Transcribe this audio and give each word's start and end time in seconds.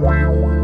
Wow. 0.00 0.63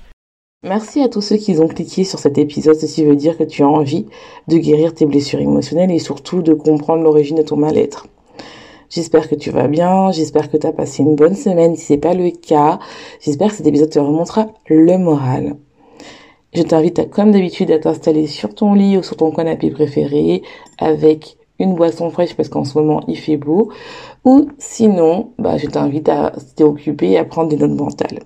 Merci 0.63 1.01
à 1.01 1.09
tous 1.09 1.21
ceux 1.21 1.37
qui 1.37 1.57
ont 1.57 1.67
cliqué 1.67 2.03
sur 2.03 2.19
cet 2.19 2.37
épisode. 2.37 2.75
Ceci 2.75 3.03
veut 3.03 3.15
dire 3.15 3.35
que 3.35 3.43
tu 3.43 3.63
as 3.63 3.67
envie 3.67 4.05
de 4.47 4.57
guérir 4.57 4.93
tes 4.93 5.07
blessures 5.07 5.39
émotionnelles 5.39 5.89
et 5.89 5.97
surtout 5.97 6.43
de 6.43 6.53
comprendre 6.53 7.01
l'origine 7.01 7.37
de 7.37 7.41
ton 7.41 7.55
mal-être. 7.55 8.05
J'espère 8.87 9.27
que 9.27 9.33
tu 9.33 9.49
vas 9.49 9.67
bien, 9.67 10.11
j'espère 10.11 10.51
que 10.51 10.57
tu 10.57 10.67
as 10.67 10.71
passé 10.71 11.01
une 11.01 11.15
bonne 11.15 11.33
semaine. 11.33 11.75
Si 11.75 11.85
c'est 11.85 11.97
pas 11.97 12.13
le 12.13 12.29
cas, 12.29 12.77
j'espère 13.21 13.49
que 13.49 13.55
cet 13.55 13.65
épisode 13.65 13.89
te 13.89 13.97
remontera 13.97 14.49
le 14.67 14.99
moral. 14.99 15.55
Je 16.53 16.61
t'invite 16.61 17.09
comme 17.09 17.31
d'habitude 17.31 17.71
à 17.71 17.79
t'installer 17.79 18.27
sur 18.27 18.53
ton 18.53 18.75
lit 18.75 18.99
ou 18.99 19.01
sur 19.01 19.17
ton 19.17 19.31
canapé 19.31 19.71
préféré 19.71 20.43
avec 20.77 21.37
une 21.57 21.73
boisson 21.73 22.11
fraîche 22.11 22.35
parce 22.35 22.49
qu'en 22.49 22.65
ce 22.65 22.77
moment 22.77 23.01
il 23.07 23.17
fait 23.17 23.37
beau. 23.37 23.71
Ou 24.25 24.47
sinon, 24.59 25.31
bah, 25.39 25.57
je 25.57 25.65
t'invite 25.65 26.07
à 26.07 26.33
t'occuper 26.55 27.13
et 27.13 27.17
à 27.17 27.25
prendre 27.25 27.49
des 27.49 27.57
notes 27.57 27.71
mentales. 27.71 28.19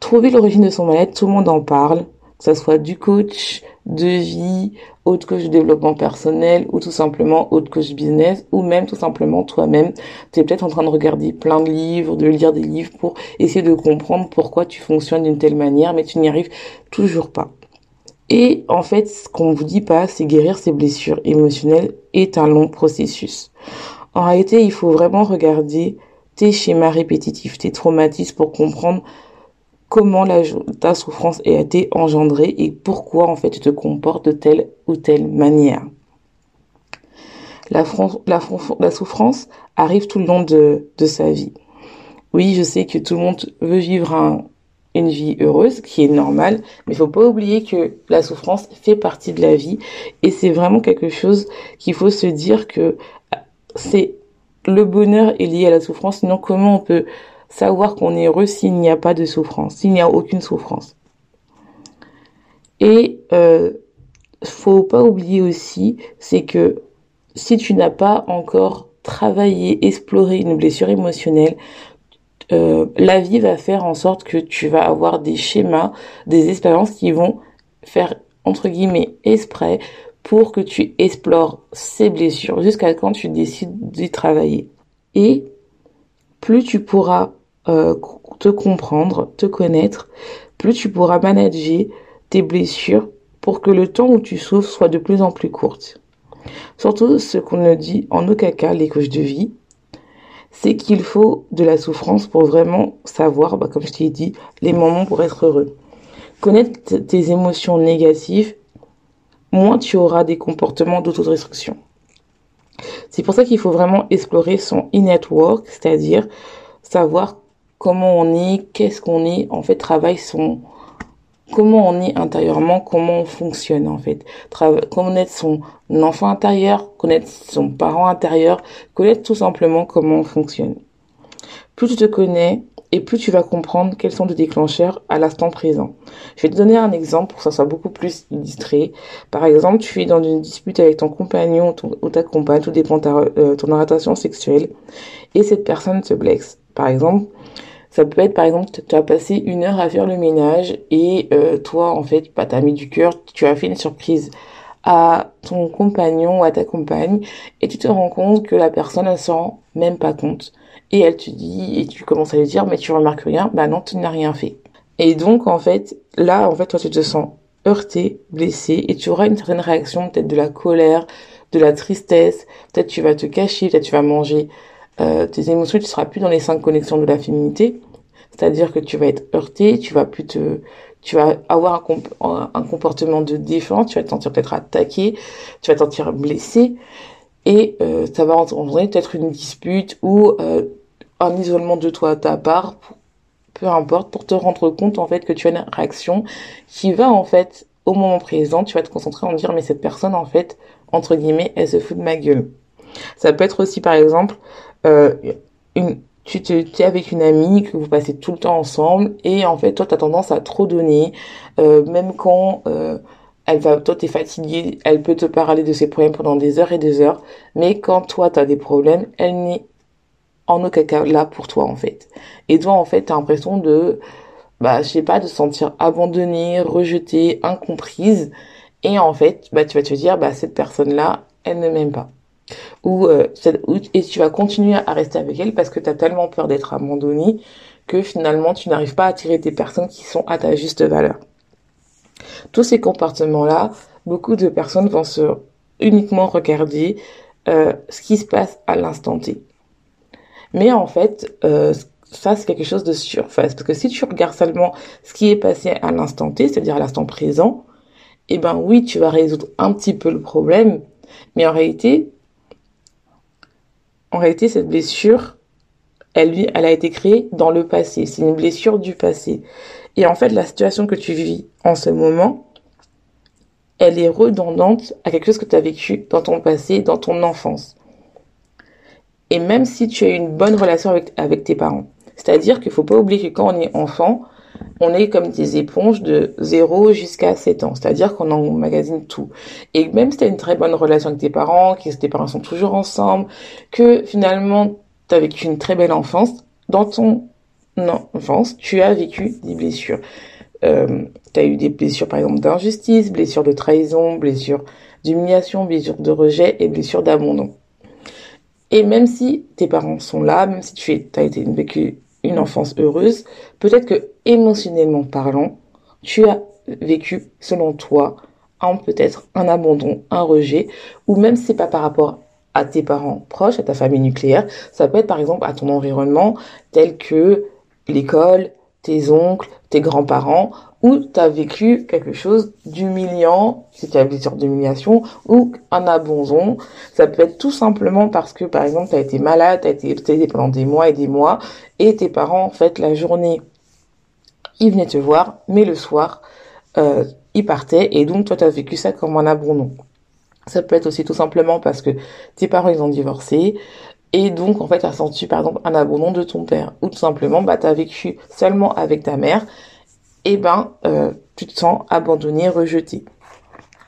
Trouver 0.00 0.30
l'origine 0.30 0.62
de 0.62 0.70
son 0.70 0.86
mal-être, 0.86 1.18
tout 1.18 1.26
le 1.26 1.32
monde 1.32 1.48
en 1.48 1.60
parle, 1.60 2.04
que 2.38 2.44
ce 2.44 2.54
soit 2.54 2.78
du 2.78 2.96
coach 2.96 3.62
de 3.86 4.06
vie, 4.06 4.72
autre 5.04 5.26
coach 5.26 5.42
de 5.42 5.48
développement 5.48 5.94
personnel 5.94 6.66
ou 6.70 6.78
tout 6.78 6.90
simplement 6.90 7.52
autre 7.52 7.70
coach 7.70 7.92
business 7.94 8.46
ou 8.52 8.62
même 8.62 8.86
tout 8.86 8.96
simplement 8.96 9.42
toi-même. 9.42 9.92
Tu 10.32 10.40
es 10.40 10.44
peut-être 10.44 10.62
en 10.62 10.68
train 10.68 10.84
de 10.84 10.88
regarder 10.88 11.32
plein 11.32 11.60
de 11.60 11.70
livres, 11.70 12.16
de 12.16 12.26
lire 12.26 12.52
des 12.52 12.62
livres 12.62 12.92
pour 12.98 13.14
essayer 13.38 13.62
de 13.62 13.74
comprendre 13.74 14.28
pourquoi 14.30 14.66
tu 14.66 14.80
fonctionnes 14.80 15.24
d'une 15.24 15.38
telle 15.38 15.56
manière, 15.56 15.94
mais 15.94 16.04
tu 16.04 16.18
n'y 16.18 16.28
arrives 16.28 16.50
toujours 16.90 17.30
pas. 17.30 17.50
Et 18.30 18.64
en 18.68 18.82
fait, 18.82 19.08
ce 19.08 19.28
qu'on 19.28 19.54
vous 19.54 19.64
dit 19.64 19.80
pas, 19.80 20.06
c'est 20.06 20.26
guérir 20.26 20.58
ses 20.58 20.72
blessures 20.72 21.20
émotionnelles 21.24 21.94
est 22.12 22.36
un 22.36 22.46
long 22.46 22.68
processus. 22.68 23.50
En 24.14 24.24
réalité, 24.24 24.62
il 24.62 24.72
faut 24.72 24.90
vraiment 24.90 25.24
regarder 25.24 25.96
tes 26.36 26.52
schémas 26.52 26.90
répétitifs, 26.90 27.58
tes 27.58 27.72
traumatismes 27.72 28.36
pour 28.36 28.52
comprendre 28.52 29.02
comment 29.88 30.24
la, 30.24 30.42
ta 30.80 30.94
souffrance 30.94 31.40
a 31.46 31.50
été 31.50 31.88
engendrée 31.92 32.54
et 32.58 32.70
pourquoi 32.70 33.28
en 33.28 33.36
fait 33.36 33.50
tu 33.50 33.60
te 33.60 33.70
comportes 33.70 34.24
de 34.24 34.32
telle 34.32 34.68
ou 34.86 34.96
telle 34.96 35.26
manière. 35.26 35.82
La, 37.70 37.84
souffrance 37.84 39.48
arrive 39.76 40.06
tout 40.06 40.18
le 40.18 40.24
long 40.24 40.42
de, 40.42 40.86
sa 41.04 41.30
vie. 41.30 41.52
Oui, 42.32 42.54
je 42.54 42.62
sais 42.62 42.86
que 42.86 42.98
tout 42.98 43.14
le 43.14 43.20
monde 43.20 43.52
veut 43.60 43.78
vivre 43.78 44.14
un, 44.14 44.46
une 44.94 45.08
vie 45.08 45.36
heureuse, 45.40 45.82
qui 45.82 46.04
est 46.04 46.08
normale, 46.08 46.62
mais 46.86 46.94
il 46.94 46.96
faut 46.96 47.08
pas 47.08 47.26
oublier 47.26 47.62
que 47.64 47.94
la 48.08 48.22
souffrance 48.22 48.68
fait 48.82 48.96
partie 48.96 49.32
de 49.32 49.42
la 49.42 49.54
vie 49.54 49.78
et 50.22 50.30
c'est 50.30 50.50
vraiment 50.50 50.80
quelque 50.80 51.10
chose 51.10 51.46
qu'il 51.78 51.94
faut 51.94 52.10
se 52.10 52.26
dire 52.26 52.66
que 52.66 52.96
c'est 53.74 54.14
le 54.66 54.84
bonheur 54.84 55.34
est 55.38 55.46
lié 55.46 55.66
à 55.66 55.70
la 55.70 55.80
souffrance, 55.80 56.18
sinon 56.18 56.38
comment 56.38 56.76
on 56.76 56.80
peut 56.80 57.06
savoir 57.48 57.94
qu'on 57.94 58.16
est 58.16 58.26
heureux 58.26 58.46
s'il 58.46 58.74
n'y 58.74 58.90
a 58.90 58.96
pas 58.96 59.14
de 59.14 59.24
souffrance, 59.24 59.76
s'il 59.76 59.92
n'y 59.92 60.00
a 60.00 60.08
aucune 60.08 60.40
souffrance. 60.40 60.96
Et 62.80 63.20
euh, 63.32 63.72
faut 64.44 64.82
pas 64.82 65.02
oublier 65.02 65.40
aussi, 65.40 65.96
c'est 66.18 66.44
que 66.44 66.82
si 67.34 67.56
tu 67.56 67.74
n'as 67.74 67.90
pas 67.90 68.24
encore 68.28 68.88
travaillé, 69.02 69.86
exploré 69.86 70.38
une 70.38 70.56
blessure 70.56 70.88
émotionnelle, 70.88 71.56
euh, 72.52 72.86
la 72.96 73.20
vie 73.20 73.40
va 73.40 73.56
faire 73.56 73.84
en 73.84 73.94
sorte 73.94 74.24
que 74.24 74.38
tu 74.38 74.68
vas 74.68 74.84
avoir 74.84 75.18
des 75.20 75.36
schémas, 75.36 75.92
des 76.26 76.48
expériences 76.48 76.92
qui 76.92 77.12
vont 77.12 77.40
faire 77.82 78.14
entre 78.44 78.68
guillemets 78.68 79.16
exprès 79.24 79.78
pour 80.22 80.52
que 80.52 80.60
tu 80.60 80.94
explores 80.98 81.60
ces 81.72 82.10
blessures 82.10 82.62
jusqu'à 82.62 82.94
quand 82.94 83.12
tu 83.12 83.28
décides 83.28 83.90
d'y 83.90 84.10
travailler. 84.10 84.68
Et 85.14 85.44
plus 86.40 86.64
tu 86.64 86.80
pourras 86.80 87.32
euh, 87.68 87.94
te 88.38 88.48
comprendre, 88.48 89.32
te 89.36 89.46
connaître, 89.46 90.08
plus 90.56 90.74
tu 90.74 90.90
pourras 90.90 91.18
manager 91.20 91.86
tes 92.30 92.42
blessures 92.42 93.08
pour 93.40 93.60
que 93.60 93.70
le 93.70 93.88
temps 93.88 94.08
où 94.08 94.20
tu 94.20 94.38
souffres 94.38 94.68
soit 94.68 94.88
de 94.88 94.98
plus 94.98 95.22
en 95.22 95.30
plus 95.30 95.50
courte. 95.50 96.00
Surtout 96.76 97.18
ce 97.18 97.38
qu'on 97.38 97.58
ne 97.58 97.74
dit 97.74 98.06
en 98.10 98.26
aucun 98.28 98.50
cas 98.50 98.72
les 98.72 98.88
coachs 98.88 99.08
de 99.08 99.20
vie, 99.20 99.50
c'est 100.50 100.76
qu'il 100.76 101.02
faut 101.02 101.46
de 101.52 101.64
la 101.64 101.76
souffrance 101.76 102.26
pour 102.26 102.44
vraiment 102.44 102.96
savoir, 103.04 103.56
bah, 103.56 103.68
comme 103.68 103.86
je 103.86 103.92
t'ai 103.92 104.10
dit, 104.10 104.32
les 104.60 104.72
moments 104.72 105.06
pour 105.06 105.22
être 105.22 105.46
heureux. 105.46 105.76
Connaître 106.40 106.96
tes 106.96 107.30
émotions 107.30 107.78
négatives, 107.78 108.54
moins 109.52 109.78
tu 109.78 109.96
auras 109.96 110.24
des 110.24 110.38
comportements 110.38 111.00
d'autodestruction. 111.00 111.76
C'est 113.10 113.22
pour 113.22 113.34
ça 113.34 113.44
qu'il 113.44 113.58
faut 113.58 113.70
vraiment 113.70 114.06
explorer 114.10 114.56
son 114.56 114.88
in-network, 114.94 115.66
c'est-à-dire 115.66 116.28
savoir 116.82 117.37
comment 117.78 118.18
on 118.18 118.34
est, 118.34 118.66
qu'est-ce 118.72 119.00
qu'on 119.00 119.24
est, 119.24 119.48
en 119.50 119.62
fait, 119.62 119.76
travaille 119.76 120.18
son, 120.18 120.60
comment 121.52 121.88
on 121.88 122.00
est 122.00 122.16
intérieurement, 122.16 122.80
comment 122.80 123.20
on 123.20 123.24
fonctionne, 123.24 123.88
en 123.88 123.98
fait. 123.98 124.24
connaître 124.90 125.32
son 125.32 125.60
enfant 125.90 126.28
intérieur, 126.28 126.96
connaître 126.96 127.28
son 127.28 127.70
parent 127.70 128.06
intérieur, 128.06 128.60
connaître 128.94 129.22
tout 129.22 129.34
simplement 129.34 129.86
comment 129.86 130.20
on 130.20 130.24
fonctionne. 130.24 130.76
Plus 131.76 131.88
tu 131.88 131.96
te 131.96 132.04
connais, 132.04 132.62
et 132.90 133.00
plus 133.00 133.18
tu 133.18 133.30
vas 133.30 133.42
comprendre 133.42 133.96
quels 133.96 134.12
sont 134.12 134.24
les 134.24 134.34
déclencheurs 134.34 135.02
à 135.08 135.18
l'instant 135.18 135.50
présent. 135.50 135.94
Je 136.36 136.42
vais 136.42 136.48
te 136.48 136.56
donner 136.56 136.76
un 136.76 136.92
exemple 136.92 137.28
pour 137.28 137.38
que 137.38 137.44
ça 137.44 137.50
soit 137.50 137.66
beaucoup 137.66 137.90
plus 137.90 138.26
illustré. 138.30 138.92
Par 139.30 139.44
exemple, 139.44 139.78
tu 139.78 140.00
es 140.00 140.06
dans 140.06 140.22
une 140.22 140.40
dispute 140.40 140.80
avec 140.80 140.96
ton 140.96 141.08
compagnon 141.08 141.74
ou 142.00 142.08
ta 142.08 142.22
compagne, 142.22 142.62
tout 142.62 142.70
dépend 142.70 142.98
de 142.98 143.08
euh, 143.08 143.56
ton 143.56 143.70
orientation 143.72 144.14
sexuelle, 144.14 144.70
et 145.34 145.42
cette 145.42 145.64
personne 145.64 146.00
te 146.00 146.14
blesse. 146.14 146.58
Par 146.74 146.88
exemple, 146.88 147.26
ça 147.90 148.04
peut 148.04 148.20
être 148.22 148.34
par 148.34 148.44
exemple, 148.44 148.70
tu 148.86 148.94
as 148.94 149.02
passé 149.02 149.34
une 149.34 149.64
heure 149.64 149.80
à 149.80 149.88
faire 149.88 150.06
le 150.06 150.16
ménage 150.16 150.78
et 150.90 151.28
euh, 151.32 151.58
toi, 151.58 151.90
en 151.90 152.02
fait, 152.02 152.30
bah, 152.34 152.46
tu 152.46 152.54
as 152.54 152.60
mis 152.60 152.74
du 152.74 152.88
cœur, 152.88 153.12
tu 153.32 153.46
as 153.46 153.56
fait 153.56 153.66
une 153.66 153.76
surprise 153.76 154.30
à 154.84 155.32
ton 155.42 155.68
compagnon 155.68 156.40
ou 156.40 156.44
à 156.44 156.50
ta 156.50 156.64
compagne 156.64 157.20
et 157.60 157.68
tu 157.68 157.78
te 157.78 157.88
rends 157.88 158.10
compte 158.10 158.46
que 158.46 158.56
la 158.56 158.70
personne 158.70 159.10
ne 159.10 159.16
s'en 159.16 159.36
rend 159.36 159.60
même 159.74 159.98
pas 159.98 160.12
compte. 160.12 160.52
Et 160.90 161.00
elle 161.00 161.16
te 161.16 161.30
dit, 161.30 161.80
et 161.80 161.86
tu 161.86 162.04
commences 162.04 162.32
à 162.34 162.38
lui 162.38 162.46
dire, 162.46 162.66
mais 162.66 162.78
tu 162.78 162.92
remarques 162.92 163.22
rien, 163.22 163.50
bah 163.52 163.68
non, 163.68 163.80
tu 163.80 163.96
n'as 163.96 164.08
rien 164.10 164.32
fait. 164.32 164.56
Et 164.98 165.14
donc, 165.14 165.46
en 165.46 165.58
fait, 165.58 165.96
là, 166.16 166.48
en 166.48 166.54
fait, 166.54 166.66
toi, 166.66 166.80
tu 166.80 166.90
te 166.90 167.02
sens 167.02 167.30
heurté, 167.66 168.20
blessé, 168.30 168.84
et 168.88 168.96
tu 168.96 169.10
auras 169.10 169.26
une 169.26 169.36
certaine 169.36 169.60
réaction, 169.60 170.08
peut-être 170.08 170.26
de 170.26 170.36
la 170.36 170.48
colère, 170.48 171.06
de 171.52 171.58
la 171.58 171.72
tristesse, 171.72 172.46
peut-être 172.72 172.86
tu 172.86 173.02
vas 173.02 173.14
te 173.14 173.26
cacher, 173.26 173.68
peut-être 173.68 173.84
tu 173.84 173.92
vas 173.92 174.02
manger 174.02 174.48
euh, 175.00 175.26
tes 175.26 175.50
émotions, 175.50 175.78
tu 175.78 175.86
seras 175.86 176.04
plus 176.04 176.20
dans 176.20 176.28
les 176.28 176.40
cinq 176.40 176.60
connexions 176.60 176.98
de 176.98 177.06
la 177.06 177.18
féminité. 177.18 177.80
C'est-à-dire 178.30 178.72
que 178.72 178.78
tu 178.78 178.96
vas 178.96 179.06
être 179.06 179.34
heurté, 179.34 179.78
tu 179.78 179.94
vas 179.94 180.04
plus 180.04 180.26
te, 180.26 180.60
tu 181.02 181.16
vas 181.16 181.36
avoir 181.48 181.84
un, 182.20 182.50
un 182.52 182.62
comportement 182.62 183.20
de 183.20 183.36
défense, 183.36 183.86
tu 183.86 183.98
vas 183.98 184.04
te 184.04 184.10
sentir 184.10 184.32
peut-être 184.32 184.52
attaqué, 184.52 185.14
tu 185.60 185.70
vas 185.70 185.74
te 185.74 185.80
sentir 185.80 186.12
blessé, 186.12 186.74
et 187.48 187.76
euh, 187.80 188.06
ça 188.12 188.24
va 188.24 188.36
entraîner 188.36 188.88
peut-être 188.88 189.14
une 189.14 189.30
dispute 189.30 189.98
ou 190.02 190.34
euh, 190.40 190.64
un 191.18 191.34
isolement 191.36 191.76
de 191.76 191.90
toi 191.90 192.10
à 192.10 192.16
ta 192.16 192.36
part, 192.36 192.76
peu 193.54 193.66
importe, 193.66 194.10
pour 194.10 194.26
te 194.26 194.34
rendre 194.34 194.70
compte 194.70 194.98
en 194.98 195.06
fait 195.06 195.24
que 195.24 195.32
tu 195.32 195.46
as 195.46 195.50
une 195.50 195.64
réaction 195.72 196.24
qui 196.68 196.92
va 196.92 197.10
en 197.10 197.24
fait 197.24 197.66
au 197.86 197.94
moment 197.94 198.18
présent, 198.18 198.64
tu 198.64 198.74
vas 198.74 198.82
te 198.82 198.90
concentrer 198.90 199.26
en 199.26 199.32
dire 199.32 199.52
mais 199.52 199.62
cette 199.62 199.80
personne 199.80 200.14
en 200.14 200.26
fait 200.26 200.58
entre 200.92 201.16
guillemets 201.16 201.52
elle 201.56 201.68
se 201.68 201.80
fout 201.80 201.96
de 201.96 202.02
ma 202.02 202.16
gueule. 202.16 202.50
Ça 203.16 203.32
peut 203.32 203.44
être 203.44 203.60
aussi 203.62 203.80
par 203.80 203.94
exemple 203.94 204.36
euh, 204.86 205.14
une, 205.74 206.00
tu 206.24 206.42
te, 206.42 206.52
es 206.52 206.84
avec 206.84 207.10
une 207.12 207.22
amie 207.22 207.62
que 207.64 207.76
vous 207.76 207.88
passez 207.88 208.16
tout 208.16 208.32
le 208.32 208.38
temps 208.38 208.58
ensemble 208.58 209.16
et 209.24 209.46
en 209.46 209.56
fait 209.56 209.72
toi 209.74 209.86
tu 209.86 209.94
as 209.94 209.96
tendance 209.98 210.30
à 210.30 210.40
trop 210.40 210.66
donner, 210.66 211.12
euh, 211.58 211.84
même 211.86 212.14
quand 212.14 212.62
euh, 212.66 212.98
elle 213.46 213.60
va, 213.60 213.78
toi 213.80 213.96
t'es 213.96 214.08
fatigué, 214.08 214.78
elle 214.84 215.02
peut 215.02 215.16
te 215.16 215.24
parler 215.26 215.62
de 215.62 215.72
ses 215.72 215.88
problèmes 215.88 216.12
pendant 216.12 216.36
des 216.36 216.58
heures 216.58 216.72
et 216.72 216.78
des 216.78 217.00
heures, 217.00 217.22
mais 217.54 217.80
quand 217.80 218.02
toi 218.02 218.30
tu 218.30 218.38
as 218.40 218.46
des 218.46 218.56
problèmes, 218.56 219.06
elle 219.18 219.42
n'est 219.42 219.64
en 220.46 220.64
aucun 220.64 220.84
cas 220.84 221.04
là 221.04 221.24
pour 221.26 221.48
toi 221.48 221.64
en 221.64 221.76
fait. 221.76 222.08
Et 222.48 222.58
toi 222.58 222.72
en 222.72 222.84
fait 222.84 223.02
t'as 223.02 223.16
l'impression 223.16 223.58
de, 223.58 224.00
bah 224.60 224.82
je 224.82 224.88
sais 224.88 225.02
pas, 225.02 225.20
de 225.20 225.26
se 225.26 225.34
sentir 225.34 225.74
abandonnée, 225.78 226.60
rejetée, 226.60 227.40
incomprise, 227.42 228.30
et 228.82 228.98
en 228.98 229.14
fait 229.14 229.48
bah 229.52 229.64
tu 229.64 229.78
vas 229.78 229.82
te 229.84 229.94
dire 229.94 230.18
bah 230.18 230.32
cette 230.34 230.54
personne 230.54 230.94
là 230.94 231.26
elle 231.44 231.60
ne 231.60 231.70
m'aime 231.70 231.92
pas. 231.92 232.10
Euh, 232.86 233.26
ou, 233.66 233.76
et 233.92 234.02
tu 234.02 234.18
vas 234.18 234.30
continuer 234.30 234.74
à 234.74 234.92
rester 234.92 235.18
avec 235.18 235.38
elle 235.40 235.52
parce 235.52 235.70
que 235.70 235.80
tu 235.80 235.90
as 235.90 235.94
tellement 235.94 236.28
peur 236.28 236.48
d'être 236.48 236.72
abandonné 236.72 237.40
que 237.86 238.02
finalement 238.02 238.54
tu 238.54 238.68
n'arrives 238.68 238.94
pas 238.94 239.06
à 239.06 239.08
attirer 239.08 239.38
des 239.38 239.52
personnes 239.52 239.88
qui 239.88 240.04
sont 240.04 240.24
à 240.26 240.38
ta 240.38 240.54
juste 240.54 240.82
valeur. 240.82 241.16
Tous 242.52 242.62
ces 242.62 242.80
comportements-là, 242.80 243.72
beaucoup 244.06 244.36
de 244.36 244.48
personnes 244.48 244.88
vont 244.88 245.04
se 245.04 245.22
uniquement 245.80 246.26
regarder 246.26 246.96
euh, 247.48 247.72
ce 247.88 248.02
qui 248.02 248.16
se 248.16 248.24
passe 248.24 248.58
à 248.66 248.76
l'instant 248.76 249.18
T. 249.18 249.42
Mais 250.54 250.72
en 250.72 250.86
fait, 250.86 251.36
euh, 251.44 251.72
ça 252.04 252.36
c'est 252.36 252.46
quelque 252.46 252.64
chose 252.64 252.84
de 252.84 252.92
surface 252.92 253.54
parce 253.54 253.66
que 253.66 253.74
si 253.74 253.88
tu 253.88 254.04
regardes 254.04 254.34
seulement 254.34 254.72
ce 255.02 255.14
qui 255.14 255.30
est 255.30 255.36
passé 255.36 255.70
à 255.82 255.90
l'instant 255.90 256.30
T, 256.30 256.48
c'est-à-dire 256.48 256.76
à, 256.76 256.78
l'instant 256.78 257.06
présent, 257.06 257.64
eh 258.28 258.38
ben 258.38 258.56
oui, 258.56 258.84
tu 258.84 258.98
vas 258.98 259.10
résoudre 259.10 259.46
un 259.58 259.72
petit 259.72 259.94
peu 259.94 260.10
le 260.10 260.20
problème, 260.20 260.80
mais 261.34 261.46
en 261.46 261.52
réalité, 261.52 262.12
en 264.10 264.18
réalité, 264.18 264.48
cette 264.48 264.68
blessure, 264.68 265.36
elle, 266.14 266.50
elle 266.54 266.64
a 266.64 266.70
été 266.70 266.90
créée 266.90 267.28
dans 267.32 267.50
le 267.50 267.66
passé. 267.66 268.06
C'est 268.06 268.22
une 268.22 268.34
blessure 268.34 268.78
du 268.78 268.94
passé. 268.94 269.42
Et 269.96 270.06
en 270.06 270.14
fait, 270.14 270.30
la 270.30 270.44
situation 270.44 270.86
que 270.86 270.94
tu 270.94 271.12
vis 271.12 271.46
en 271.64 271.74
ce 271.74 271.90
moment, 271.90 272.46
elle 273.78 273.98
est 273.98 274.08
redondante 274.08 274.94
à 275.04 275.10
quelque 275.10 275.26
chose 275.26 275.38
que 275.38 275.44
tu 275.44 275.56
as 275.56 275.60
vécu 275.60 276.06
dans 276.10 276.22
ton 276.22 276.40
passé, 276.40 276.80
dans 276.80 276.98
ton 276.98 277.22
enfance. 277.22 277.76
Et 279.30 279.38
même 279.38 279.64
si 279.64 279.88
tu 279.88 280.04
as 280.04 280.10
une 280.10 280.36
bonne 280.36 280.54
relation 280.54 280.90
avec, 281.16 281.44
tes 281.44 281.54
parents. 281.54 281.86
C'est-à-dire 282.16 282.60
qu'il 282.60 282.72
faut 282.72 282.84
pas 282.84 282.96
oublier 282.96 283.30
que 283.30 283.34
quand 283.36 283.54
on 283.54 283.60
est 283.60 283.74
enfant, 283.76 284.22
on 284.80 284.94
est 284.94 285.08
comme 285.08 285.28
des 285.28 285.56
éponges 285.56 286.02
de 286.02 286.34
0 286.38 286.92
jusqu'à 286.92 287.34
7 287.34 287.64
ans. 287.64 287.74
C'est-à-dire 287.74 288.16
qu'on 288.16 288.30
emmagasine 288.30 289.06
tout. 289.06 289.30
Et 289.74 289.88
même 289.88 290.10
si 290.10 290.18
tu 290.18 290.24
as 290.24 290.28
une 290.28 290.36
très 290.36 290.56
bonne 290.56 290.74
relation 290.74 291.08
avec 291.08 291.20
tes 291.20 291.30
parents, 291.30 291.74
que 291.74 291.94
tes 291.94 292.08
parents 292.08 292.26
sont 292.26 292.40
toujours 292.40 292.74
ensemble, 292.74 293.26
que 293.70 294.04
finalement 294.04 294.76
tu 295.08 295.14
as 295.14 295.20
vécu 295.20 295.46
une 295.46 295.58
très 295.58 295.74
belle 295.74 295.92
enfance, 295.92 296.30
dans 296.68 296.84
ton 296.84 297.28
enfance, 298.14 298.56
tu 298.56 298.82
as 298.82 298.94
vécu 298.94 299.36
des 299.42 299.54
blessures. 299.54 300.00
Euh, 300.64 301.04
tu 301.32 301.40
as 301.40 301.44
eu 301.44 301.56
des 301.56 301.68
blessures 301.68 302.08
par 302.08 302.18
exemple 302.18 302.40
d'injustice, 302.40 303.12
blessures 303.12 303.44
de 303.44 303.52
trahison, 303.52 304.16
blessures 304.16 304.64
d'humiliation, 305.04 305.64
blessures 305.64 305.96
de 305.98 306.10
rejet 306.10 306.56
et 306.58 306.68
blessures 306.68 307.02
d'abandon. 307.02 307.54
Et 308.70 308.82
même 308.82 309.06
si 309.06 309.46
tes 309.56 309.66
parents 309.66 309.98
sont 309.98 310.22
là, 310.22 310.46
même 310.46 310.62
si 310.62 310.74
tu 310.74 311.10
as 311.16 311.22
été 311.22 311.44
vécu 311.44 311.98
une 312.24 312.38
enfance 312.38 312.74
heureuse, 312.78 313.24
peut-être 313.58 313.86
que 313.86 314.08
émotionnellement 314.24 315.04
parlant, 315.04 315.58
tu 316.02 316.28
as 316.28 316.40
vécu, 316.80 317.30
selon 317.40 317.72
toi, 317.72 318.16
un 318.60 318.76
peut-être 318.76 319.28
un 319.34 319.48
abandon, 319.48 320.02
un 320.10 320.22
rejet, 320.22 320.68
ou 321.06 321.16
même 321.16 321.36
si 321.36 321.44
c'est 321.44 321.54
pas 321.54 321.66
par 321.66 321.82
rapport 321.82 322.18
à 322.54 322.64
tes 322.64 322.82
parents 322.82 323.24
proches, 323.28 323.58
à 323.58 323.62
ta 323.62 323.74
famille 323.74 324.00
nucléaire, 324.00 324.46
ça 324.72 324.88
peut 324.88 324.98
être 324.98 325.06
par 325.06 325.20
exemple 325.20 325.46
à 325.46 325.52
ton 325.52 325.68
environnement, 325.68 326.36
tel 326.72 326.96
que 326.96 327.44
l'école, 327.86 328.50
tes 328.82 329.10
oncles, 329.10 329.48
tes 329.70 329.80
grands-parents, 329.80 330.50
ou 330.82 330.98
tu 330.98 331.18
as 331.18 331.28
vécu 331.28 331.86
quelque 331.86 332.12
chose 332.12 332.52
d'humiliant, 332.64 333.66
si 333.72 333.90
tu 333.90 333.98
as 333.98 334.20
sorte 334.20 334.38
d'humiliation, 334.38 335.02
ou 335.26 335.52
un 335.70 335.86
abandon. 335.86 336.56
Ça 336.94 337.06
peut 337.06 337.22
être 337.22 337.38
tout 337.38 337.50
simplement 337.50 338.08
parce 338.08 338.32
que, 338.32 338.44
par 338.44 338.62
exemple, 338.62 338.90
tu 338.90 338.96
as 338.96 339.00
été 339.00 339.18
malade, 339.18 339.60
tu 339.62 339.68
as 339.68 339.70
été, 339.70 339.90
été 339.90 340.26
pendant 340.26 340.48
des 340.48 340.64
mois 340.64 340.88
et 340.88 340.92
des 340.92 341.08
mois, 341.08 341.40
et 341.78 341.96
tes 341.96 342.08
parents, 342.08 342.44
en 342.44 342.50
fait, 342.50 342.78
la 342.78 342.94
journée, 342.94 343.42
ils 344.60 344.70
venaient 344.70 344.86
te 344.86 344.98
voir, 344.98 345.38
mais 345.48 345.64
le 345.64 345.74
soir, 345.74 346.22
euh, 346.76 347.04
ils 347.34 347.44
partaient, 347.44 347.88
et 347.92 348.04
donc 348.04 348.26
toi, 348.26 348.36
tu 348.36 348.44
as 348.44 348.50
vécu 348.50 348.76
ça 348.76 348.92
comme 348.92 349.16
un 349.16 349.26
abandon. 349.26 349.72
Ça 350.46 350.62
peut 350.62 350.76
être 350.76 350.86
aussi 350.86 351.04
tout 351.04 351.14
simplement 351.14 351.60
parce 351.60 351.82
que 351.82 351.90
tes 352.36 352.48
parents, 352.48 352.70
ils 352.70 352.82
ont 352.82 352.88
divorcé, 352.88 353.58
et 354.12 354.30
donc, 354.30 354.60
en 354.60 354.66
fait, 354.66 354.84
as 354.84 354.92
senti, 354.92 355.26
par 355.26 355.40
exemple, 355.40 355.60
un 355.64 355.74
abandon 355.74 356.12
de 356.12 356.22
ton 356.22 356.44
père. 356.44 356.72
Ou 356.80 356.88
tout 356.88 356.98
simplement, 356.98 357.42
bah, 357.42 357.58
as 357.62 357.74
vécu 357.74 358.18
seulement 358.30 358.74
avec 358.74 359.02
ta 359.02 359.16
mère. 359.16 359.44
Et 360.24 360.36
ben, 360.36 360.72
euh, 360.86 361.12
tu 361.36 361.46
te 361.46 361.52
sens 361.52 361.82
abandonné, 361.90 362.48
rejeté. 362.48 363.04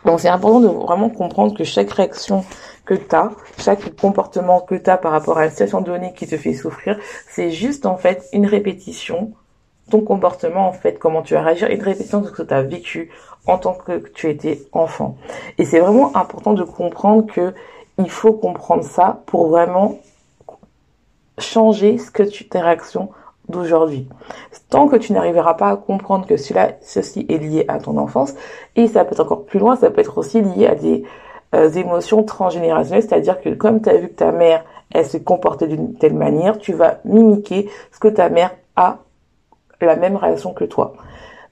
Donc, 0.04 0.20
c'est 0.20 0.28
important 0.28 0.60
de 0.60 0.68
vraiment 0.68 1.10
comprendre 1.10 1.56
que 1.56 1.64
chaque 1.64 1.90
réaction 1.90 2.44
que 2.84 2.94
tu 2.94 3.14
as, 3.14 3.30
chaque 3.58 3.96
comportement 3.96 4.60
que 4.60 4.74
tu 4.74 4.90
as 4.90 4.96
par 4.96 5.12
rapport 5.12 5.38
à 5.38 5.44
une 5.44 5.50
situation 5.50 5.80
donnée 5.80 6.12
qui 6.14 6.26
te 6.26 6.36
fait 6.36 6.54
souffrir, 6.54 6.98
c'est 7.30 7.50
juste, 7.50 7.86
en 7.86 7.96
fait, 7.96 8.28
une 8.32 8.46
répétition. 8.46 9.32
Ton 9.90 10.02
comportement, 10.02 10.68
en 10.68 10.72
fait, 10.72 10.98
comment 10.98 11.22
tu 11.22 11.34
vas 11.34 11.42
réagir, 11.42 11.68
une 11.68 11.82
répétition 11.82 12.20
de 12.20 12.26
ce 12.26 12.32
que 12.32 12.42
tu 12.42 12.54
as 12.54 12.62
vécu 12.62 13.10
en 13.46 13.58
tant 13.58 13.74
que 13.74 14.08
tu 14.14 14.28
étais 14.28 14.62
enfant. 14.72 15.16
Et 15.58 15.64
c'est 15.64 15.80
vraiment 15.80 16.16
important 16.16 16.52
de 16.52 16.62
comprendre 16.62 17.26
que 17.26 17.54
il 17.98 18.10
faut 18.10 18.32
comprendre 18.32 18.84
ça 18.84 19.22
pour 19.26 19.48
vraiment 19.48 19.98
changer 21.40 21.98
ce 21.98 22.10
que 22.10 22.22
tu, 22.22 22.48
tes 22.48 22.60
réactions 22.60 23.10
d'aujourd'hui. 23.48 24.08
Tant 24.68 24.86
que 24.86 24.96
tu 24.96 25.12
n'arriveras 25.12 25.54
pas 25.54 25.70
à 25.70 25.76
comprendre 25.76 26.26
que 26.26 26.36
cela, 26.36 26.72
ceci 26.80 27.26
est 27.28 27.38
lié 27.38 27.64
à 27.68 27.78
ton 27.78 27.96
enfance, 27.98 28.34
et 28.76 28.86
ça 28.86 29.04
peut 29.04 29.12
être 29.12 29.20
encore 29.20 29.44
plus 29.44 29.58
loin, 29.58 29.76
ça 29.76 29.90
peut 29.90 30.00
être 30.00 30.18
aussi 30.18 30.40
lié 30.40 30.66
à 30.66 30.74
des 30.74 31.04
euh, 31.54 31.68
émotions 31.70 32.22
transgénérationnelles, 32.22 33.02
c'est-à-dire 33.02 33.40
que 33.40 33.50
comme 33.50 33.82
tu 33.82 33.88
as 33.88 33.96
vu 33.96 34.08
que 34.08 34.14
ta 34.14 34.30
mère, 34.30 34.64
elle 34.92 35.06
se 35.06 35.16
comportait 35.16 35.66
d'une 35.66 35.94
telle 35.94 36.14
manière, 36.14 36.58
tu 36.58 36.72
vas 36.72 36.98
mimiquer 37.04 37.68
ce 37.92 37.98
que 37.98 38.08
ta 38.08 38.28
mère 38.28 38.52
a 38.76 38.98
la 39.80 39.96
même 39.96 40.16
réaction 40.16 40.52
que 40.52 40.64
toi. 40.64 40.94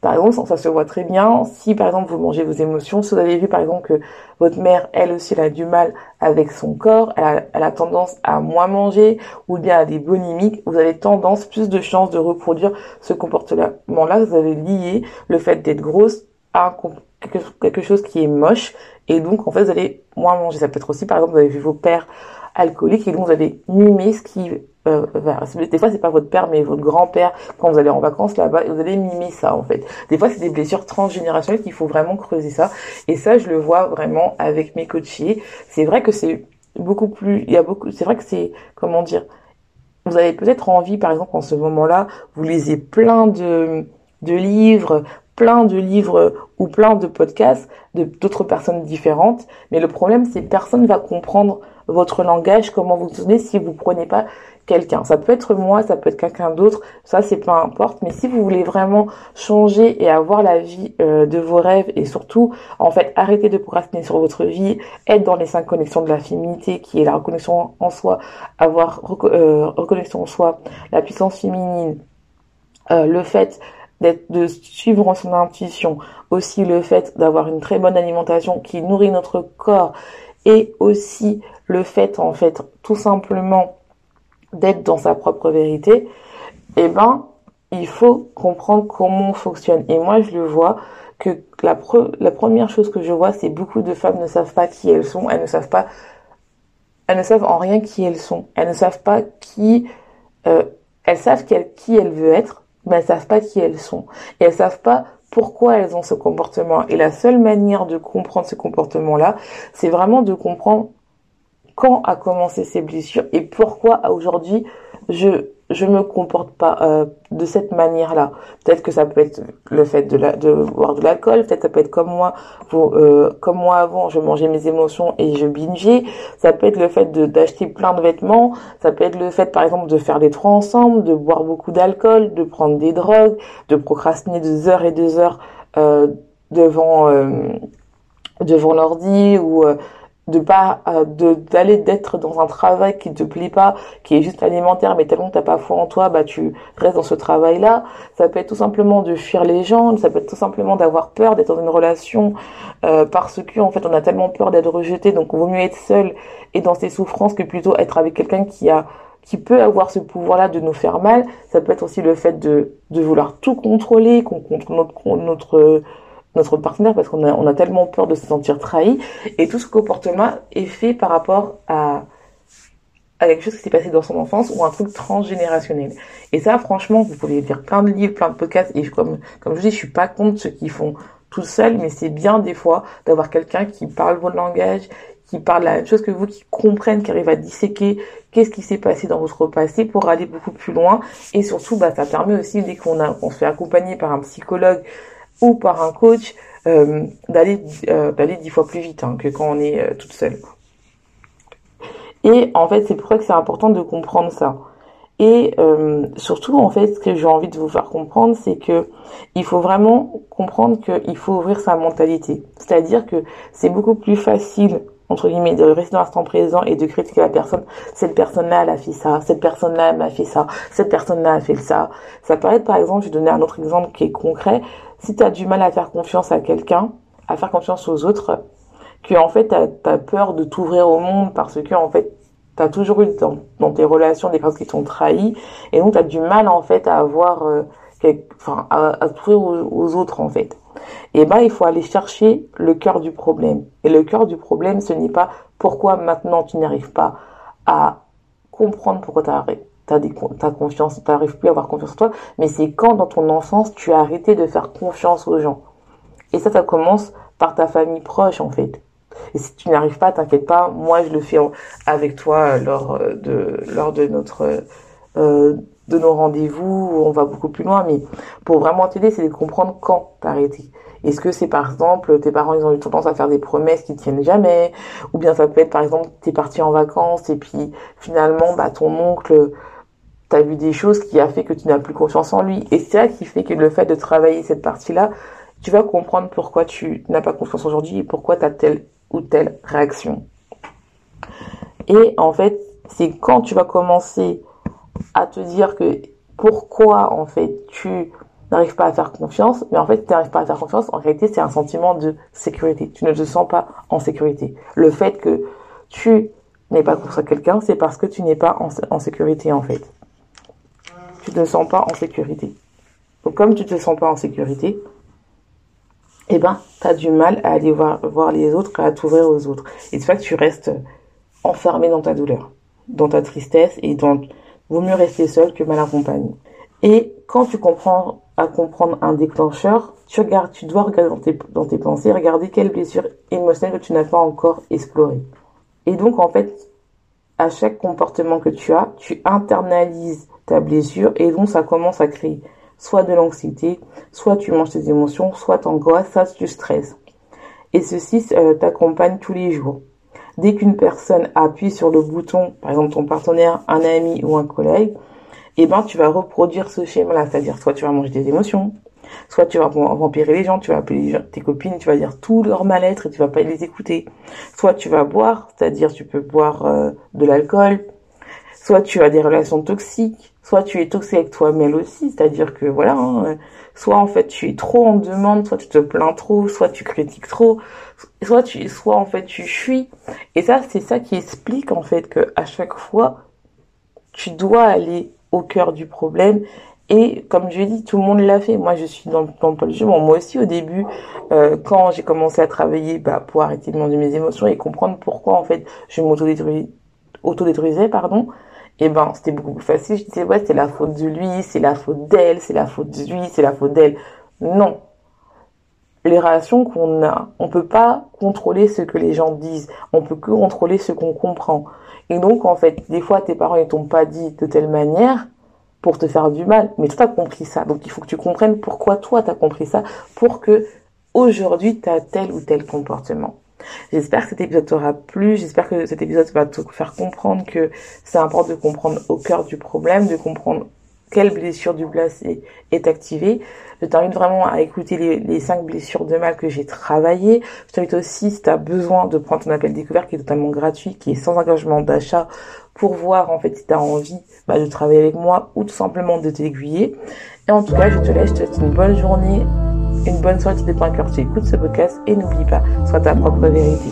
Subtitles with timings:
[0.00, 1.44] Par exemple, ça se voit très bien.
[1.44, 4.00] Si par exemple vous mangez vos émotions, si vous avez vu par exemple que
[4.38, 8.38] votre mère, elle aussi, elle a du mal avec son corps, elle a, tendance à
[8.38, 9.18] moins manger
[9.48, 14.24] ou bien à des bonimiques, vous avez tendance, plus de chances de reproduire ce comportement-là.
[14.24, 16.76] Vous avez lié le fait d'être grosse à
[17.60, 18.74] quelque chose qui est moche
[19.08, 20.58] et donc en fait vous allez moins manger.
[20.58, 22.06] Ça peut être aussi par exemple vous avez vu vos pères
[22.54, 24.50] alcooliques et donc vous avez mimé ce qui
[24.86, 25.06] euh,
[25.70, 28.64] des fois c'est pas votre père mais votre grand-père quand vous allez en vacances là-bas
[28.64, 29.84] vous allez mimer ça en fait.
[30.08, 32.70] Des fois c'est des blessures transgénérationnelles qu'il faut vraiment creuser ça.
[33.08, 35.42] Et ça je le vois vraiment avec mes coachés.
[35.68, 36.44] C'est vrai que c'est
[36.76, 39.24] beaucoup plus il y a beaucoup c'est vrai que c'est comment dire
[40.06, 43.86] vous avez peut-être envie par exemple en ce moment-là vous lisez plein de
[44.22, 45.02] de livres
[45.38, 49.46] plein de livres ou plein de podcasts de d'autres personnes différentes.
[49.70, 54.06] Mais le problème c'est personne va comprendre votre langage, comment vous donnez si vous prenez
[54.06, 54.26] pas
[54.68, 55.02] quelqu'un.
[55.02, 58.02] Ça peut être moi, ça peut être quelqu'un d'autre, ça c'est peu importe.
[58.02, 62.04] Mais si vous voulez vraiment changer et avoir la vie euh, de vos rêves et
[62.04, 66.08] surtout en fait arrêter de procrastiner sur votre vie, être dans les cinq connexions de
[66.08, 68.18] la féminité qui est la reconnaissance en soi,
[68.58, 70.60] avoir euh, reconnaissance en soi,
[70.92, 71.98] la puissance féminine,
[72.90, 73.58] euh, le fait
[74.00, 75.98] d'être de suivre son intuition,
[76.30, 79.94] aussi le fait d'avoir une très bonne alimentation qui nourrit notre corps
[80.44, 83.78] et aussi le fait en fait tout simplement
[84.52, 86.08] d'être dans sa propre vérité,
[86.76, 87.26] eh ben
[87.70, 89.84] il faut comprendre comment on fonctionne.
[89.88, 90.76] Et moi je le vois
[91.18, 91.30] que
[91.62, 91.78] la,
[92.20, 95.04] la première chose que je vois, c'est beaucoup de femmes ne savent pas qui elles
[95.04, 95.86] sont, elles ne savent pas,
[97.06, 99.88] elles ne savent en rien qui elles sont, elles ne savent pas qui
[100.46, 100.62] euh,
[101.04, 104.06] elles savent qui elles veulent être, mais elles savent pas qui elles sont.
[104.40, 106.86] Et elles savent pas pourquoi elles ont ce comportement.
[106.88, 109.36] Et la seule manière de comprendre ce comportement-là,
[109.72, 110.90] c'est vraiment de comprendre
[111.78, 114.66] quand a commencé ces blessures et pourquoi aujourd'hui
[115.08, 118.32] je je me comporte pas euh, de cette manière-là.
[118.64, 121.68] Peut-être que ça peut être le fait de, la, de boire de l'alcool, peut-être ça
[121.68, 122.32] peut être comme moi,
[122.72, 126.04] euh, comme moi avant, je mangeais mes émotions et je bingeais.
[126.38, 128.54] Ça peut être le fait d'acheter plein de vêtements.
[128.80, 131.70] Ça peut être le fait, par exemple, de faire les trois ensemble, de boire beaucoup
[131.70, 133.36] d'alcool, de prendre des drogues,
[133.68, 135.38] de procrastiner deux heures et deux heures
[135.76, 136.06] euh,
[136.50, 137.28] devant euh,
[138.40, 139.76] devant l'ordi ou euh,
[140.28, 144.22] de pas euh, de d'aller d'être dans un travail qui te plaît pas qui est
[144.22, 147.58] juste alimentaire mais tellement t'as pas foi en toi bah tu restes dans ce travail
[147.58, 147.84] là
[148.16, 151.10] ça peut être tout simplement de fuir les gens ça peut être tout simplement d'avoir
[151.10, 152.34] peur d'être dans une relation
[152.84, 155.60] euh, parce que en fait on a tellement peur d'être rejeté donc il vaut mieux
[155.60, 156.14] être seul
[156.54, 158.86] et dans ses souffrances que plutôt être avec quelqu'un qui a
[159.22, 161.26] qui peut avoir ce pouvoir-là de nous faire mal.
[161.50, 165.82] Ça peut être aussi le fait de, de vouloir tout contrôler, qu'on contrôle notre, notre
[166.38, 168.98] notre partenaire parce qu'on a, on a tellement peur de se sentir trahi.
[169.36, 172.04] Et tout ce comportement est fait par rapport à,
[173.18, 175.92] à quelque chose qui s'est passé dans son enfance ou un truc transgénérationnel.
[176.32, 178.72] Et ça, franchement, vous pouvez lire plein de livres, plein de podcasts.
[178.74, 180.94] Et comme, comme je dis, je suis pas contre ceux qui font
[181.30, 184.88] tout seul, mais c'est bien des fois d'avoir quelqu'un qui parle votre langage,
[185.26, 187.98] qui parle la même chose que vous, qui comprenne, qui arrive à disséquer
[188.30, 191.00] qu'est-ce qui s'est passé dans votre passé pour aller beaucoup plus loin.
[191.34, 194.20] Et surtout, bah, ça permet aussi, dès qu'on a, on se fait accompagner par un
[194.20, 194.82] psychologue,
[195.40, 196.34] ou par un coach
[196.66, 200.12] euh, d'aller euh, d'aller dix fois plus vite hein, que quand on est euh, toute
[200.12, 200.38] seule.
[202.24, 204.56] Et en fait, c'est pour ça que c'est important de comprendre ça.
[205.20, 208.88] Et euh, surtout, en fait, ce que j'ai envie de vous faire comprendre, c'est que
[209.34, 212.42] il faut vraiment comprendre qu'il faut ouvrir sa mentalité.
[212.56, 216.86] C'est-à-dire que c'est beaucoup plus facile entre guillemets, de rester dans l'instant présent et de
[216.86, 217.64] critiquer la personne.
[217.94, 219.20] Cette personne-là, elle a fait ça.
[219.22, 220.46] Cette personne-là, elle m'a fait ça.
[220.70, 221.90] Cette personne-là a fait ça.
[222.22, 224.60] Ça peut être, par exemple, je vais donner un autre exemple qui est concret
[224.98, 226.90] si tu as du mal à faire confiance à quelqu'un,
[227.28, 228.42] à faire confiance aux autres,
[229.02, 229.54] que en fait tu
[229.88, 232.12] as, peur de t'ouvrir au monde parce que en fait
[232.56, 233.08] tu as toujours eu
[233.60, 235.36] dans, tes relations des personnes qui t'ont trahi
[235.72, 237.62] et donc tu as du mal en fait à avoir euh,
[238.36, 240.56] enfin à, à aux, autres en fait.
[241.14, 243.64] Et ben il faut aller chercher le cœur du problème.
[243.84, 247.16] Et le cœur du problème ce n'est pas pourquoi maintenant tu n'arrives pas
[247.66, 248.04] à
[248.50, 249.44] comprendre pourquoi tu as
[249.86, 253.06] t'as des t'as confiance, t'arrives plus à avoir confiance en toi, mais c'est quand dans
[253.06, 255.62] ton enfance tu as arrêté de faire confiance aux gens.
[256.32, 258.82] Et ça, ça commence par ta famille proche en fait.
[259.34, 261.38] Et si tu n'arrives pas, t'inquiète pas, moi je le fais
[261.86, 264.62] avec toi lors euh, de lors de notre
[265.16, 265.56] euh,
[265.88, 268.00] de nos rendez-vous, on va beaucoup plus loin, mais
[268.44, 270.70] pour vraiment t'aider, c'est de comprendre quand t'as arrêté.
[271.04, 273.82] Est-ce que c'est par exemple tes parents ils ont eu tendance à faire des promesses
[273.82, 274.72] qui tiennent jamais,
[275.12, 278.70] ou bien ça peut être par exemple t'es parti en vacances et puis finalement bah
[278.70, 279.52] ton oncle
[280.28, 282.66] tu as vu des choses qui a fait que tu n'as plus confiance en lui.
[282.70, 285.10] Et c'est ça qui fait que le fait de travailler cette partie-là,
[285.62, 289.20] tu vas comprendre pourquoi tu n'as pas confiance aujourd'hui et pourquoi tu as telle ou
[289.22, 290.24] telle réaction.
[291.86, 294.42] Et en fait, c'est quand tu vas commencer
[295.14, 296.02] à te dire que
[296.36, 298.12] pourquoi en fait tu
[298.50, 300.98] n'arrives pas à faire confiance, mais en fait tu n'arrives pas à faire confiance, en
[300.98, 302.90] réalité c'est un sentiment de sécurité.
[302.90, 304.54] Tu ne te sens pas en sécurité.
[304.74, 305.44] Le fait que
[305.88, 306.30] tu
[306.70, 309.90] n'es pas à quelqu'un, c'est parce que tu n'es pas en, en sécurité en fait
[311.28, 312.54] tu te sens pas en sécurité.
[313.24, 314.78] Donc comme tu te sens pas en sécurité,
[316.30, 319.46] eh ben, tu as du mal à aller voir, voir les autres, à t'ouvrir aux
[319.46, 319.64] autres.
[319.92, 320.70] Et c'est pas que tu restes
[321.44, 322.50] enfermé dans ta douleur,
[322.88, 324.22] dans ta tristesse, et dans,
[324.68, 326.30] vaut mieux rester seul que mal accompagné.
[326.82, 331.38] Et quand tu comprends à comprendre un déclencheur, tu regardes, tu dois regarder dans tes,
[331.50, 335.22] dans tes pensées, regarder quelle blessure émotionnelle que tu n'as pas encore explorée.
[335.86, 336.54] Et donc, en fait,
[337.38, 342.08] à chaque comportement que tu as, tu internalises ta blessure et donc ça commence à
[342.08, 342.42] créer
[342.78, 343.80] soit de l'anxiété,
[344.12, 346.96] soit tu manges tes émotions, soit t'angoisses, soit tu stresses.
[347.72, 349.82] Et ceci euh, t'accompagne tous les jours.
[350.38, 354.44] Dès qu'une personne appuie sur le bouton, par exemple ton partenaire, un ami ou un
[354.44, 354.94] collègue,
[355.56, 358.72] eh ben tu vas reproduire ce schéma-là, c'est-à-dire soit tu vas manger tes émotions,
[359.28, 362.44] soit tu vas vampirer les gens, tu vas appeler tes copines, tu vas dire tout
[362.44, 364.06] leur mal-être et tu vas pas les écouter.
[364.56, 367.84] Soit tu vas boire, c'est-à-dire tu peux boire euh, de l'alcool,
[368.54, 372.66] soit tu as des relations toxiques, soit tu es toxique avec toi-même aussi, c'est-à-dire que
[372.66, 373.38] voilà, hein,
[373.78, 376.82] soit en fait tu es trop en demande, soit tu te plains trop, soit tu
[376.82, 377.60] critiques trop,
[378.22, 379.88] soit tu, soit en fait tu fuis.
[380.34, 383.20] Et ça, c'est ça qui explique en fait que à chaque fois,
[384.12, 386.42] tu dois aller au cœur du problème.
[386.88, 388.56] Et comme je dis, tout le monde l'a fait.
[388.56, 389.86] Moi, je suis dans, dans le jeu.
[389.86, 390.84] moi aussi, au début,
[391.30, 394.96] euh, quand j'ai commencé à travailler bah, pour arrêter de manger mes émotions et comprendre
[394.98, 398.28] pourquoi en fait je m'autodétruisais, pardon,
[398.80, 399.96] eh ben, c'était beaucoup plus facile.
[399.96, 402.90] Je disais, ouais, c'est la faute de lui, c'est la faute d'elle, c'est la faute
[402.90, 403.96] de lui, c'est la faute d'elle.
[404.40, 404.80] Non.
[406.04, 409.68] Les relations qu'on a, on peut pas contrôler ce que les gens disent.
[409.92, 411.64] On peut que contrôler ce qu'on comprend.
[412.08, 415.26] Et donc, en fait, des fois, tes parents, ils t'ont pas dit de telle manière
[415.82, 416.70] pour te faire du mal.
[416.78, 417.64] Mais toi, t'as compris ça.
[417.64, 419.82] Donc, il faut que tu comprennes pourquoi toi, t'as compris ça
[420.14, 420.66] pour que
[421.14, 423.34] aujourd'hui, t'as tel ou tel comportement.
[423.92, 427.70] J'espère que cet épisode t'aura plu, j'espère que cet épisode va te faire comprendre que
[428.04, 430.66] c'est important de comprendre au cœur du problème, de comprendre
[431.10, 433.40] quelle blessure du placé est activée.
[433.80, 437.42] Je t'invite vraiment à écouter les, les cinq blessures de mal que j'ai travaillées.
[437.68, 440.50] Je t'invite aussi, si tu as besoin de prendre ton appel découvert qui est totalement
[440.50, 442.28] gratuit, qui est sans engagement d'achat,
[442.74, 445.74] pour voir en fait si tu as envie bah, de travailler avec moi ou tout
[445.74, 446.96] simplement de t'aiguiller.
[447.48, 449.44] Et en tout cas, je te laisse, je te souhaite une bonne journée,
[450.08, 453.14] une bonne tu dépends à cœur, tu écoutes ce podcast et n'oublie pas, sois ta
[453.14, 453.90] propre vérité.